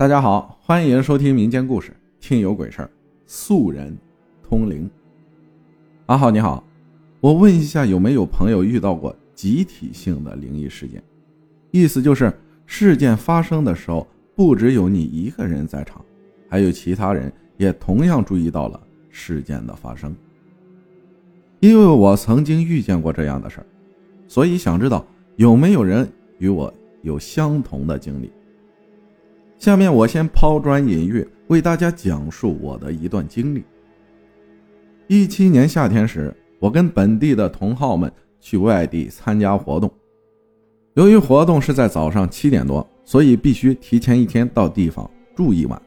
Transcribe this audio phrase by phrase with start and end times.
[0.00, 1.90] 大家好，欢迎收听民间故事
[2.26, 2.86] 《听有鬼事儿》，
[3.26, 3.94] 素人
[4.42, 4.88] 通灵。
[6.06, 6.64] 阿浩你好，
[7.20, 11.02] 我问一下，有没有朋友遇到过集体性的灵异事件？
[11.70, 12.32] 意思就是
[12.64, 16.02] 事件发生的时候，不只有你一个人在场，
[16.48, 18.80] 还有其他人也同样注意到了
[19.10, 20.16] 事件的发生。
[21.58, 23.66] 因为我曾经遇见过这样的事儿，
[24.26, 25.06] 所以想知道
[25.36, 26.72] 有没有人与我
[27.02, 28.32] 有相同的经历。
[29.60, 33.62] 下面我先抛砖引玉，为大家讲述我的一段经历。
[35.06, 38.10] 一七年夏天时，我跟本地的同好们
[38.40, 39.92] 去外地参加活动。
[40.94, 45.80] 由于活动是在早上七点多，所以必须提前一天到地方住一晚。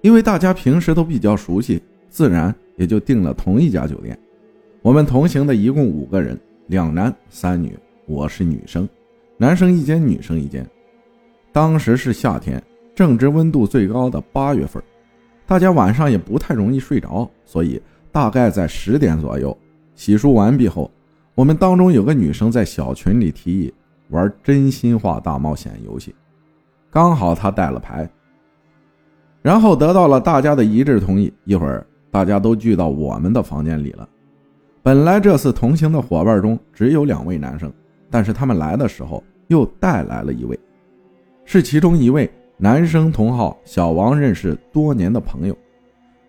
[0.00, 4.18] 因为大家平时都比较熟悉，自然也就订了同一家酒店。
[4.80, 8.88] 我们同行的一共五个人，两男三女，我是女生，
[9.36, 10.66] 男生一间，女生一间。
[11.52, 12.62] 当时是夏天。
[13.00, 14.82] 正值温度最高的八月份，
[15.46, 17.80] 大家晚上也不太容易睡着，所以
[18.12, 19.56] 大概在十点左右
[19.94, 20.90] 洗漱完毕后，
[21.34, 23.72] 我们当中有个女生在小群里提议
[24.10, 26.14] 玩真心话大冒险游戏，
[26.90, 28.06] 刚好她带了牌，
[29.40, 31.32] 然后得到了大家的一致同意。
[31.44, 34.06] 一会儿大家都聚到我们的房间里了。
[34.82, 37.72] 本来这次同行的伙伴中只有两位男生，
[38.10, 40.60] 但是他们来的时候又带来了一位，
[41.46, 42.30] 是其中一位。
[42.62, 45.56] 男生同号小王认识多年的朋友，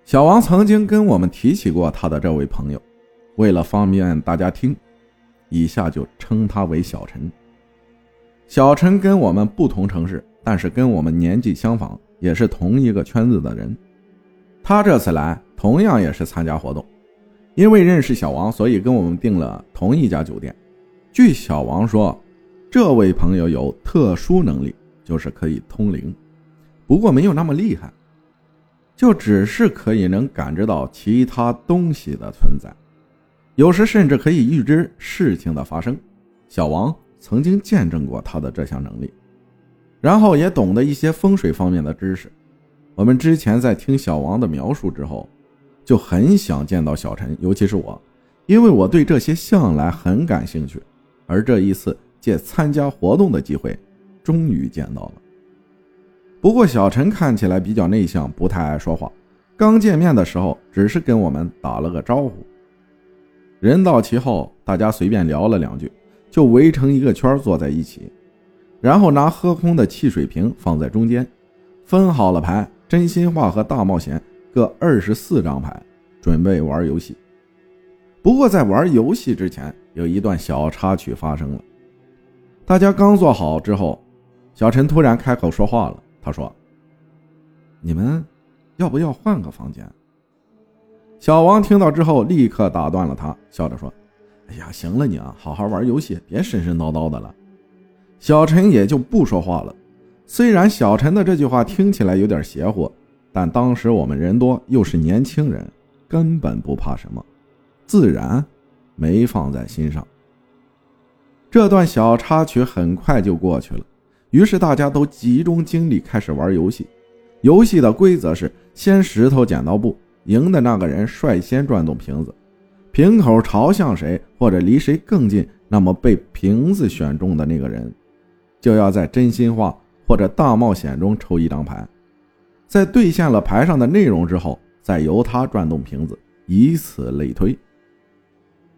[0.06, 2.82] 小王曾经跟我们提起过他的这位朋友。
[3.36, 4.74] 为了方便大家听，
[5.50, 7.30] 以下就称他为小陈。
[8.48, 13.76] 小陈跟我们不同城市，但是跟我们年纪相仿，也是同一个圈子的人。
[14.64, 16.86] 他这次来同样也是参加活动，
[17.56, 20.56] 因为认识小王，所以跟我们订了同一家酒店。
[21.12, 22.18] 据小王说，
[22.72, 26.16] 这位朋友有特殊能力，就是可以通灵。
[26.92, 27.90] 不过没有那么厉害，
[28.98, 32.70] 就只是可以能感知到其他东西的存在，
[33.56, 35.98] 有时甚至可以预知事情的发生。
[36.50, 39.10] 小王曾经见证过他的这项能力，
[40.02, 42.30] 然后也懂得一些风水方面的知识。
[42.94, 45.30] 我们之前在听小王的描述之后，
[45.86, 48.02] 就很想见到小陈，尤其是我，
[48.48, 50.84] 因为我对这些向来很感兴趣。
[51.26, 53.80] 而这一次借参加活动的机会，
[54.22, 55.21] 终于见到了。
[56.42, 59.10] 不过小陈看起来比较内向，不太爱说话。
[59.56, 62.34] 刚见面的时候，只是跟我们打了个招呼。
[63.60, 65.92] 人到齐后，大家随便聊了两句，
[66.32, 68.12] 就围成一个圈坐在一起，
[68.82, 71.28] 然后拿喝空的汽水瓶放在中间，
[71.86, 74.20] 分好了牌，真心话和大冒险
[74.52, 75.80] 各二十四张牌，
[76.20, 77.16] 准备玩游戏。
[78.24, 81.62] 不过在玩游戏之前，有一段小插曲发生了。
[82.66, 84.04] 大家刚坐好之后，
[84.56, 86.04] 小陈突然开口说话了。
[86.22, 86.54] 他说
[87.82, 88.24] ：“你们
[88.78, 89.86] 要不要换个房间？”
[91.20, 93.94] 小王听到之后，立刻打断了他，笑着说
[94.48, 97.34] ：“哎呀，行了，你啊，好好玩游戏，别神神叨叨的了。”
[98.20, 99.76] 小陈也就不说话了。
[100.26, 102.92] 虽然小陈的这句话听起来有点邪乎，
[103.32, 105.68] 但当时我们人多，又是年轻人，
[106.08, 107.26] 根本不怕什么，
[107.86, 108.44] 自然
[108.96, 110.06] 没放在心上。
[111.50, 113.84] 这段小插曲很快就过去了。
[114.32, 116.88] 于是大家都集中精力开始玩游戏。
[117.42, 122.34] 游戏的规则是：先石头剪刀布，赢的那个人率先转动瓶子，
[122.92, 127.94] 瓶口朝向谁或者离谁更近，那么被瓶子选中的那个人，
[128.60, 129.76] 就要在真心话
[130.08, 131.88] 或者大冒险中抽一张牌，
[132.68, 137.58] 在兑现了牌上的内容之后，再由他转动瓶子，以此类推。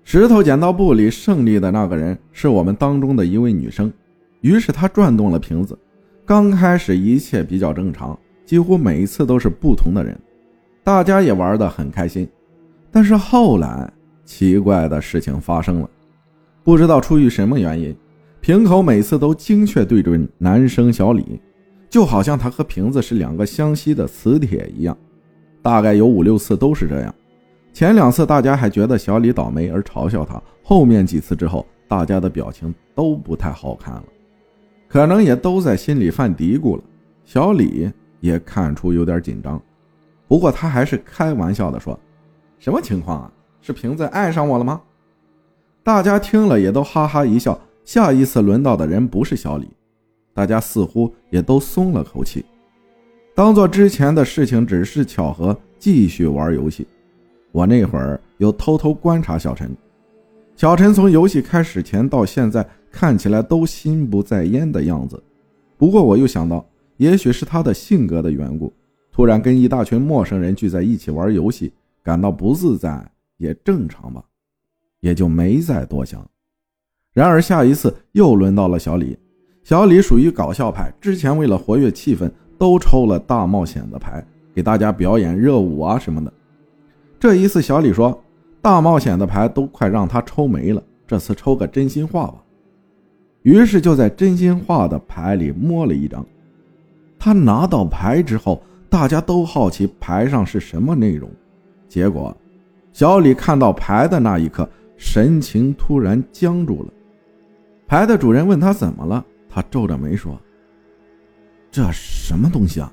[0.03, 3.91] 石头剪刀布里胜利的那个人是我们当中的一位女生。
[4.43, 5.77] 于是他转动了瓶子，
[6.25, 10.19] 刚开始一切比较正常，几乎每次都是不同的人，
[10.83, 12.27] 大家也玩得很开心。
[12.91, 13.89] 但是后来
[14.25, 15.89] 奇怪的事情发生了，
[16.61, 17.95] 不知道出于什么原因，
[18.41, 21.39] 瓶口每次都精确对准男生小李，
[21.89, 24.95] 就好像他和瓶子是两个相吸的磁铁一样。
[25.61, 27.15] 大概有五六次都是这样，
[27.71, 34.03] 前两次大家还觉得小李倒霉而嘲笑他，后面几次之后，大家的表情都不太好看了。
[34.93, 36.83] 可能也都在心里犯嘀咕了。
[37.25, 39.59] 小李也看出有点紧张，
[40.27, 41.99] 不过他还是开玩笑的说
[42.59, 43.31] ：“什么情况啊？
[43.59, 44.79] 是瓶子爱上我了吗？”
[45.81, 47.59] 大家听了也都哈哈一笑。
[47.83, 49.67] 下一次轮到的人不是小李，
[50.31, 52.45] 大家似乎也都松了口气，
[53.33, 56.85] 当做之前的事情只是巧合，继续玩游戏。
[57.51, 59.75] 我那会儿又偷偷观察小陈，
[60.55, 62.67] 小陈从游戏开始前到现在。
[62.95, 65.19] 看起来都心不在焉的样子，
[65.79, 66.63] 不过我又想到，
[66.97, 68.71] 也许是他的性格的缘故，
[69.11, 71.73] 突然跟一大群陌生人聚在一起玩游戏，
[72.03, 73.03] 感到不自在
[73.37, 74.23] 也正常吧，
[74.99, 76.23] 也就没再多想。
[77.13, 79.17] 然而下一次又轮到了小李，
[79.63, 82.29] 小李属于搞笑派，之前为了活跃气氛，
[82.59, 84.23] 都抽了大冒险的牌，
[84.53, 86.31] 给大家表演热舞啊什么的。
[87.19, 88.22] 这一次小李说，
[88.63, 92.35] 大冒险的牌都快让他抽没了，这次抽个真心话吧。
[93.41, 96.25] 于是就在真心话的牌里摸了一张。
[97.19, 101.29] 他拿到牌之后，大家都好奇牌上是什么内容。
[101.89, 102.33] 结果，
[102.93, 106.93] 小李看到牌的那一刻，神情突然僵住了。
[107.85, 110.39] 牌的主人问他怎么了，他皱着眉说
[111.69, 112.89] ：“这什么东西啊？”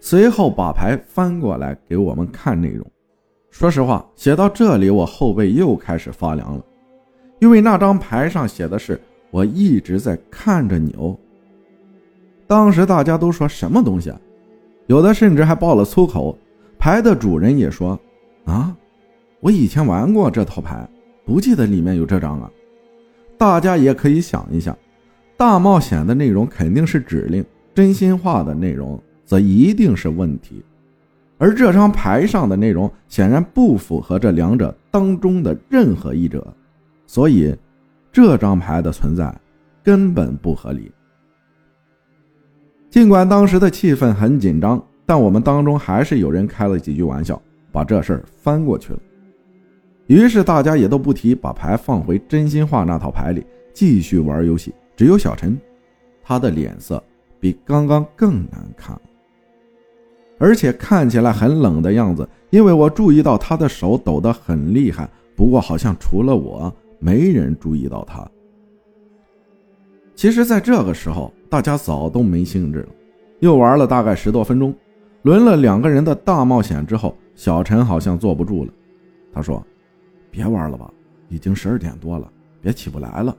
[0.00, 2.86] 随后把牌翻过来给我们看内容。
[3.50, 6.64] 说实话，写到这里，我后背又开始发凉了，
[7.40, 9.00] 因为那张牌上写的是
[9.30, 11.16] “我一直在看着你哦”。
[12.46, 14.20] 当时大家都说什么东西啊？
[14.86, 16.36] 有的甚至还爆了粗口。
[16.78, 17.98] 牌的主人也说
[18.46, 18.74] ：“啊，
[19.40, 20.88] 我以前玩过这套牌，
[21.24, 22.50] 不记得里面有这张了。”
[23.36, 24.76] 大家也可以想一下，
[25.36, 27.44] 大冒险的内容肯定是指令，
[27.74, 30.62] 真心话的内容则一定是问题，
[31.38, 36.46] 而这张牌上的内容显然不符合这两者当中的任何一者，
[37.06, 37.56] 所以
[38.10, 39.32] 这张牌的存在
[39.82, 40.90] 根本不合理。
[42.90, 47.40] 尽管当时的气氛很紧张，但我们当中还是有人开了几句玩笑，
[47.70, 48.98] 把这事儿翻过去了。
[50.06, 54.74] 于是大家也都不提，把牌放回真心话那套牌里，继续玩游戏。
[54.96, 55.56] 只有小陈，
[56.22, 57.00] 他的脸色
[57.38, 58.98] 比刚刚更难看，
[60.38, 62.28] 而且看起来很冷的样子。
[62.50, 68.26] 因为我注意到他的手抖得很厉害，不过好像除了我，没人注意到他。
[70.14, 72.88] 其实，在这个时候，大家早都没兴致了，
[73.40, 74.74] 又玩了大概十多分钟，
[75.22, 78.72] 轮了两个人的大冒险之后，小陈好像坐不住了，
[79.32, 79.62] 他说。
[80.30, 80.92] 别玩了吧，
[81.30, 82.30] 已经十二点多了，
[82.60, 83.34] 别起不来了。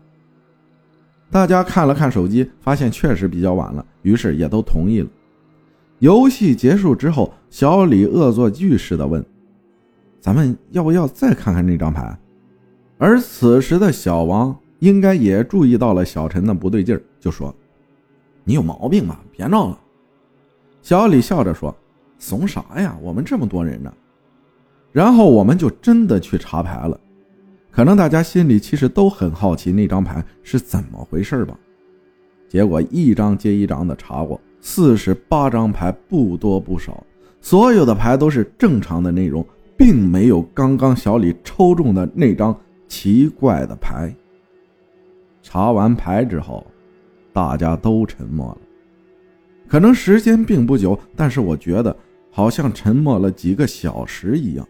[1.30, 5.08] 大家看了看手机，发现确实比较晚了，于是也都同意了。
[6.00, 9.24] 游戏结束之后，小李恶作剧似的问
[10.20, 12.18] ：“咱们要不要再看看那张牌？”
[12.98, 17.54] 而此时的小王应该也注意到了小陈的不对劲儿，就说
[18.44, 19.22] ：“你有毛病吧？
[19.32, 19.80] 别闹了。”
[20.82, 21.76] 小李笑着说
[22.18, 22.98] ：“怂啥呀？
[23.02, 23.94] 我们这么多人呢。”
[24.92, 27.00] 然后我们就真的去查牌了，
[27.72, 31.58] 可能大家心里其实都很好奇那张牌是怎么回事吧。
[32.48, 37.04] 结果一张接一张的查过，四十八张牌不多不少，
[37.42, 39.46] 所有的牌都是正常的内容，
[39.78, 42.56] 并没有刚刚小李抽中的那张
[42.88, 44.14] 奇怪的牌。
[45.42, 46.66] 查完牌之后，
[47.32, 48.58] 大家都沉默了，
[49.68, 51.96] 可能时间并不久，但是我觉得
[52.30, 54.68] 好像沉默了几个小时一样。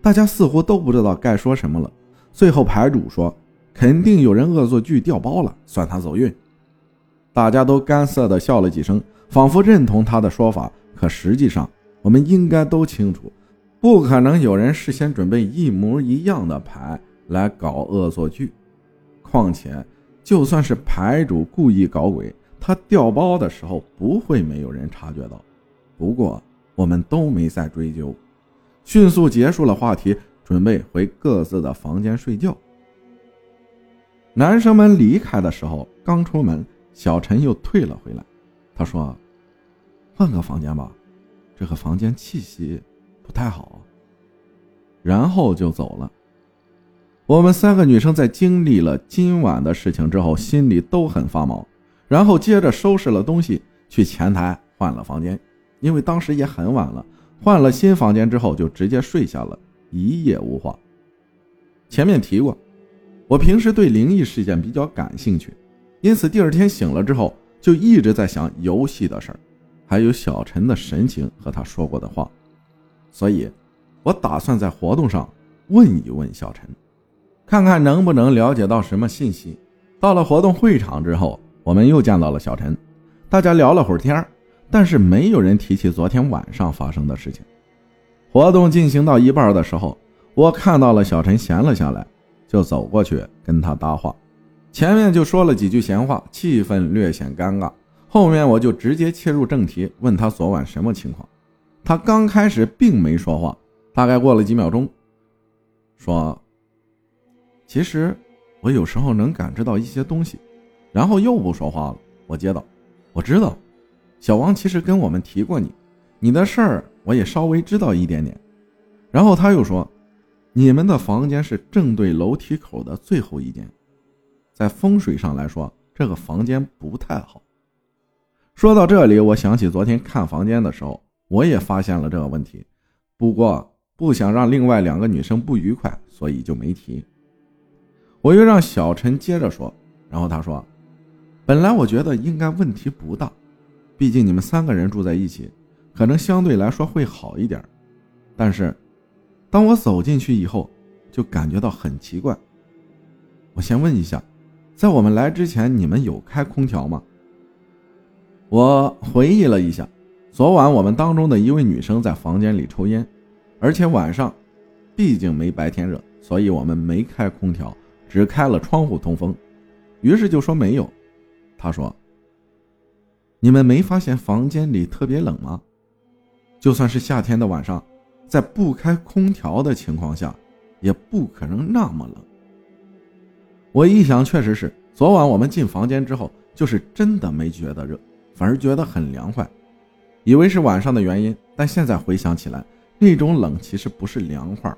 [0.00, 1.90] 大家似乎都不知道该说什么了。
[2.32, 3.36] 最后牌主说
[3.74, 6.32] ：“肯定有人恶作剧掉包了，算他走运。”
[7.36, 8.98] 大家都干涩的笑了几声，
[9.28, 10.72] 仿佛认同他的说法。
[10.94, 11.68] 可实际上，
[12.00, 13.30] 我们应该都清楚，
[13.78, 16.98] 不可能有人事先准备一模一样的牌
[17.28, 18.54] 来搞恶作剧。
[19.20, 19.84] 况且，
[20.24, 25.38] 就算是牌主故意搞鬼，他掉包的时候不会没有人察觉到。
[25.98, 26.42] 不过，
[26.74, 28.14] 我们都没再追究。
[28.82, 32.56] 迅速结束了话题，准备回各自的房间睡觉。
[34.32, 36.64] 男生们离开的时候，刚出门，
[36.96, 38.24] 小陈又退了回来。
[38.74, 39.14] 他说
[40.16, 40.90] ：“换个房间吧，
[41.54, 42.82] 这个房间气息
[43.22, 43.82] 不太好。”
[45.04, 46.10] 然后就走了。
[47.26, 51.68] 我们三个女生在经历了今晚的事情之后，心里都很发毛。
[52.08, 53.60] 然后接着收拾了东西，
[53.90, 55.38] 去前台换了房间，
[55.80, 57.04] 因为当时也很晚了。
[57.42, 59.58] 换了新房间之后，就直接睡下了，
[59.90, 60.74] 一夜无话。
[61.90, 62.56] 前面提过，
[63.28, 65.52] 我平时对灵异事件比较感兴趣，
[66.00, 69.38] 因此第二天醒了之后，就一直在想游戏的事儿，
[69.86, 72.30] 还有小陈的神情和他说过的话，
[73.10, 73.50] 所以，
[74.02, 75.28] 我打算在活动上
[75.68, 76.68] 问一问小陈，
[77.46, 79.58] 看看能不能了解到什么信息。
[79.98, 82.76] 到了活动会场之后，我们又见到了小陈，
[83.28, 84.24] 大家聊了会儿天。
[84.68, 87.44] 但是没有人提起昨天晚上发生的事情。
[88.32, 89.96] 活动进行到一半的时候，
[90.34, 92.04] 我看到了小陈闲了下来，
[92.48, 94.14] 就走过去跟他搭话。
[94.76, 97.72] 前面就说了几句闲话，气氛略显尴尬。
[98.06, 101.26] 后面我就直接切入正题，问他昨晚什么情况。
[101.82, 103.56] 他刚开始并没说话，
[103.94, 104.86] 大概过了几秒钟，
[105.96, 106.38] 说
[107.66, 108.14] ：“其实
[108.60, 110.38] 我有时候能感知到一些东西。”
[110.92, 111.96] 然后又不说话了。
[112.26, 112.62] 我接道。
[113.14, 113.56] 我知道，
[114.20, 115.72] 小王其实跟我们提过你，
[116.18, 118.38] 你的事儿我也稍微知道一点点。
[119.10, 119.90] 然后他又说，
[120.52, 123.66] 你们的房间是正对楼梯口的最后一间，
[124.56, 127.42] 在风水上来说，这个房间不太好。
[128.54, 130.98] 说到这里，我想起昨天看房间的时候，
[131.28, 132.64] 我也发现了这个问题，
[133.18, 137.04] 不过不想让另外两个女生不愉快，所以就没提。
[138.22, 139.70] 我又让小陈接着说，
[140.08, 140.64] 然后他说。
[141.44, 143.30] 本来我觉得应该问题不大，
[143.98, 145.50] 毕竟你们三个人住在一起，
[145.94, 147.62] 可能相对来说会好一点。
[148.34, 148.74] 但是，
[149.50, 150.70] 当我走进去以后，
[151.12, 152.34] 就感觉到很奇怪。
[153.52, 154.20] 我先问一下，
[154.76, 157.02] 在我们来之前，你们有开空调吗？
[158.50, 159.88] 我回忆了一下，
[160.30, 163.04] 昨晚我们当中的一位女生在房间里抽烟，
[163.58, 164.32] 而且晚上，
[164.94, 167.74] 毕竟没白天热，所以我们没开空调，
[168.06, 169.34] 只开了窗户通风。
[170.02, 170.86] 于是就说没有。
[171.56, 171.94] 他说
[173.40, 175.58] ：“你们没发现房间里特别冷吗？
[176.60, 177.82] 就算是夏天的晚上，
[178.28, 180.36] 在不开空调的情况下，
[180.80, 182.22] 也不可能那么冷。”
[183.76, 184.72] 我一想，确实是。
[184.94, 188.00] 昨晚我们进房间之后，就是真的没觉得热，
[188.34, 189.46] 反而觉得很凉快，
[190.24, 191.36] 以为是晚上的原因。
[191.54, 192.64] 但现在回想起来，
[192.98, 194.74] 那种冷其实不是凉快，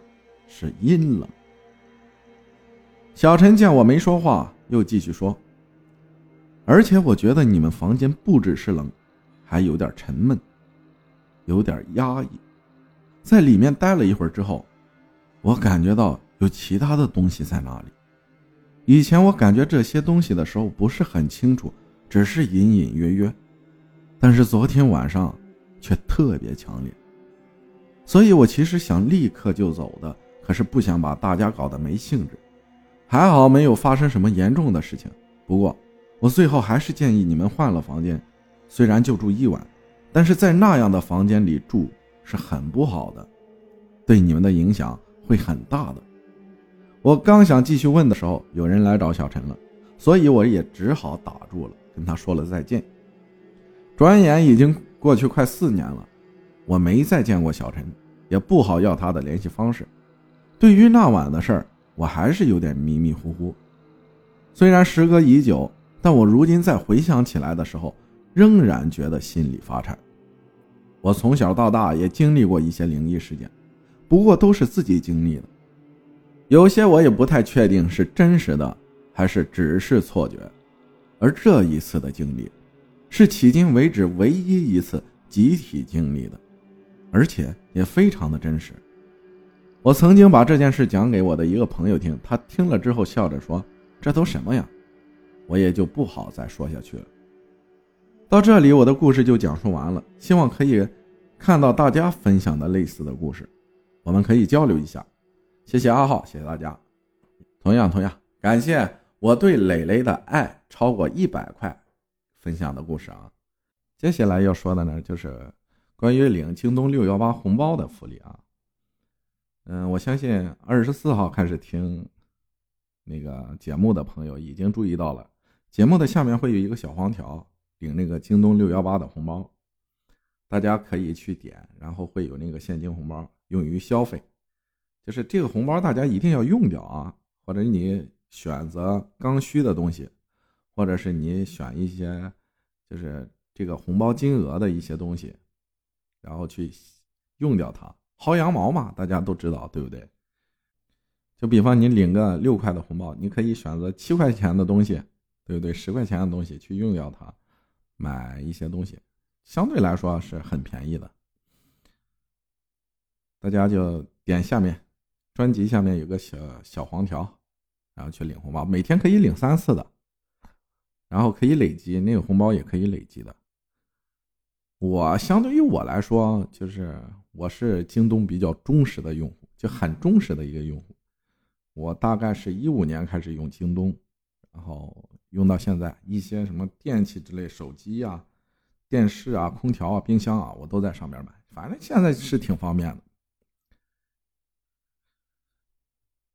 [0.49, 1.29] 是阴冷。
[3.15, 5.39] 小陈见我没说话，又继续说。
[6.65, 8.91] 而且我觉得你们房间不只是冷，
[9.45, 10.37] 还有点沉闷，
[11.45, 12.29] 有点压抑。
[13.23, 14.67] 在里面待了一会儿之后，
[15.41, 17.87] 我感觉到有其他的东西在那里。
[18.91, 21.71] 以前我感觉这些东西的时候不是很清楚，
[22.09, 23.31] 只是隐隐约约，
[24.19, 25.39] 但是昨天晚上
[25.79, 26.91] 却特别强烈。
[28.07, 32.39] 所以我其实想立刻就走的，可是不想把大家搞得没兴致。
[33.07, 35.11] 还好没有发生什么严重的事情，
[35.47, 35.77] 不过。
[36.19, 38.19] 我最后还是建议你们换了房间，
[38.69, 39.65] 虽然就住一晚，
[40.15, 41.91] 但是在那样的房间里住
[42.25, 43.29] 是很不好的，
[44.07, 46.03] 对你们的影响会很大的。
[47.03, 49.57] 我刚想继续问的时候，有人来找小陈了，
[49.97, 52.83] 所以我也只好打住了，跟他说了再见。
[53.97, 56.09] 转眼已经过去快四年了，
[56.67, 57.85] 我没再见过小陈，
[58.29, 59.87] 也不好要他的联系方式。
[60.59, 63.55] 对于那晚的事儿，我还是有点迷迷糊糊。
[64.53, 65.71] 虽然时隔已久。
[66.01, 67.93] 但我如今再回想起来的时候，
[68.33, 69.99] 仍然觉得心里发颤。
[71.01, 73.51] 我从小到大也经历过一些灵异事件，
[74.07, 75.43] 不过都是自己经历的，
[76.49, 78.77] 有些我也不太确定是真实的
[79.13, 80.39] 还是只是错觉。
[81.19, 82.51] 而这一次的经历，
[83.11, 86.41] 是迄今为止唯一一次集体经历的，
[87.11, 88.73] 而且也非常的真实。
[89.83, 93.65] 我曾经把这件事讲给我的一个朋友听，他听了之后笑着说
[94.01, 94.67] ：“这都什么呀？”
[95.47, 97.05] 我也就不好再说下去了。
[98.29, 100.03] 到这里，我的故事就讲述完了。
[100.19, 100.87] 希望可以
[101.39, 103.49] 看到大家分享的类似的故事，
[104.03, 105.05] 我们可以交流一下。
[105.69, 106.75] 谢谢阿浩，谢谢大家。
[107.61, 108.11] 同样，同样
[108.41, 111.85] 感谢我对磊磊的爱超过一百块
[112.39, 113.31] 分享的故事啊。
[113.99, 115.53] 接下来要说的呢，就是
[115.95, 118.41] 关于领京东六幺八红包的福利啊。
[119.65, 122.09] 嗯，我相信二十四号开始听
[123.05, 125.29] 那个节目的朋友已经注意到了。
[125.71, 127.47] 节目的下面会有一个小黄条，
[127.81, 129.51] 领那个京东六幺八的红包，
[130.49, 134.23] 大家可以去点，然后会有那个现金红包用于消费。
[135.05, 137.15] 就是这个红包大家一定要用掉啊，
[137.45, 140.09] 或者你选择刚需的东西，
[140.75, 142.33] 或者是你选一些
[142.89, 145.35] 就是这个红包金额的一些东西，
[146.21, 146.71] 然后去
[147.39, 150.09] 用掉它，薅羊毛嘛，大家都知道对不对？
[151.37, 155.03] 就比方你领个六块的红包，你可以选择七块钱的东西。
[155.45, 155.73] 对不对？
[155.73, 157.35] 十块钱的东西去用掉它，
[157.97, 158.99] 买一些东西，
[159.47, 161.11] 相对来说是很便宜的。
[163.41, 164.79] 大家就点下面
[165.39, 167.39] 专辑下面有个小小黄条，
[167.95, 169.87] 然后去领红包，每天可以领三次的，
[171.09, 173.37] 然后可以累积，那个红包也可以累积的。
[174.81, 180.97] 我相对于我来说，就是我是京东比较忠实的用户，就很忠实的一个用户。
[181.73, 183.97] 我大概是一五年开始用京东，
[184.51, 185.09] 然后。
[185.33, 188.25] 用到现在，一些什么电器之类，手机啊、
[188.89, 191.31] 电视啊、空调啊、冰箱啊，我都在上面买。
[191.51, 193.03] 反正现在是挺方便的。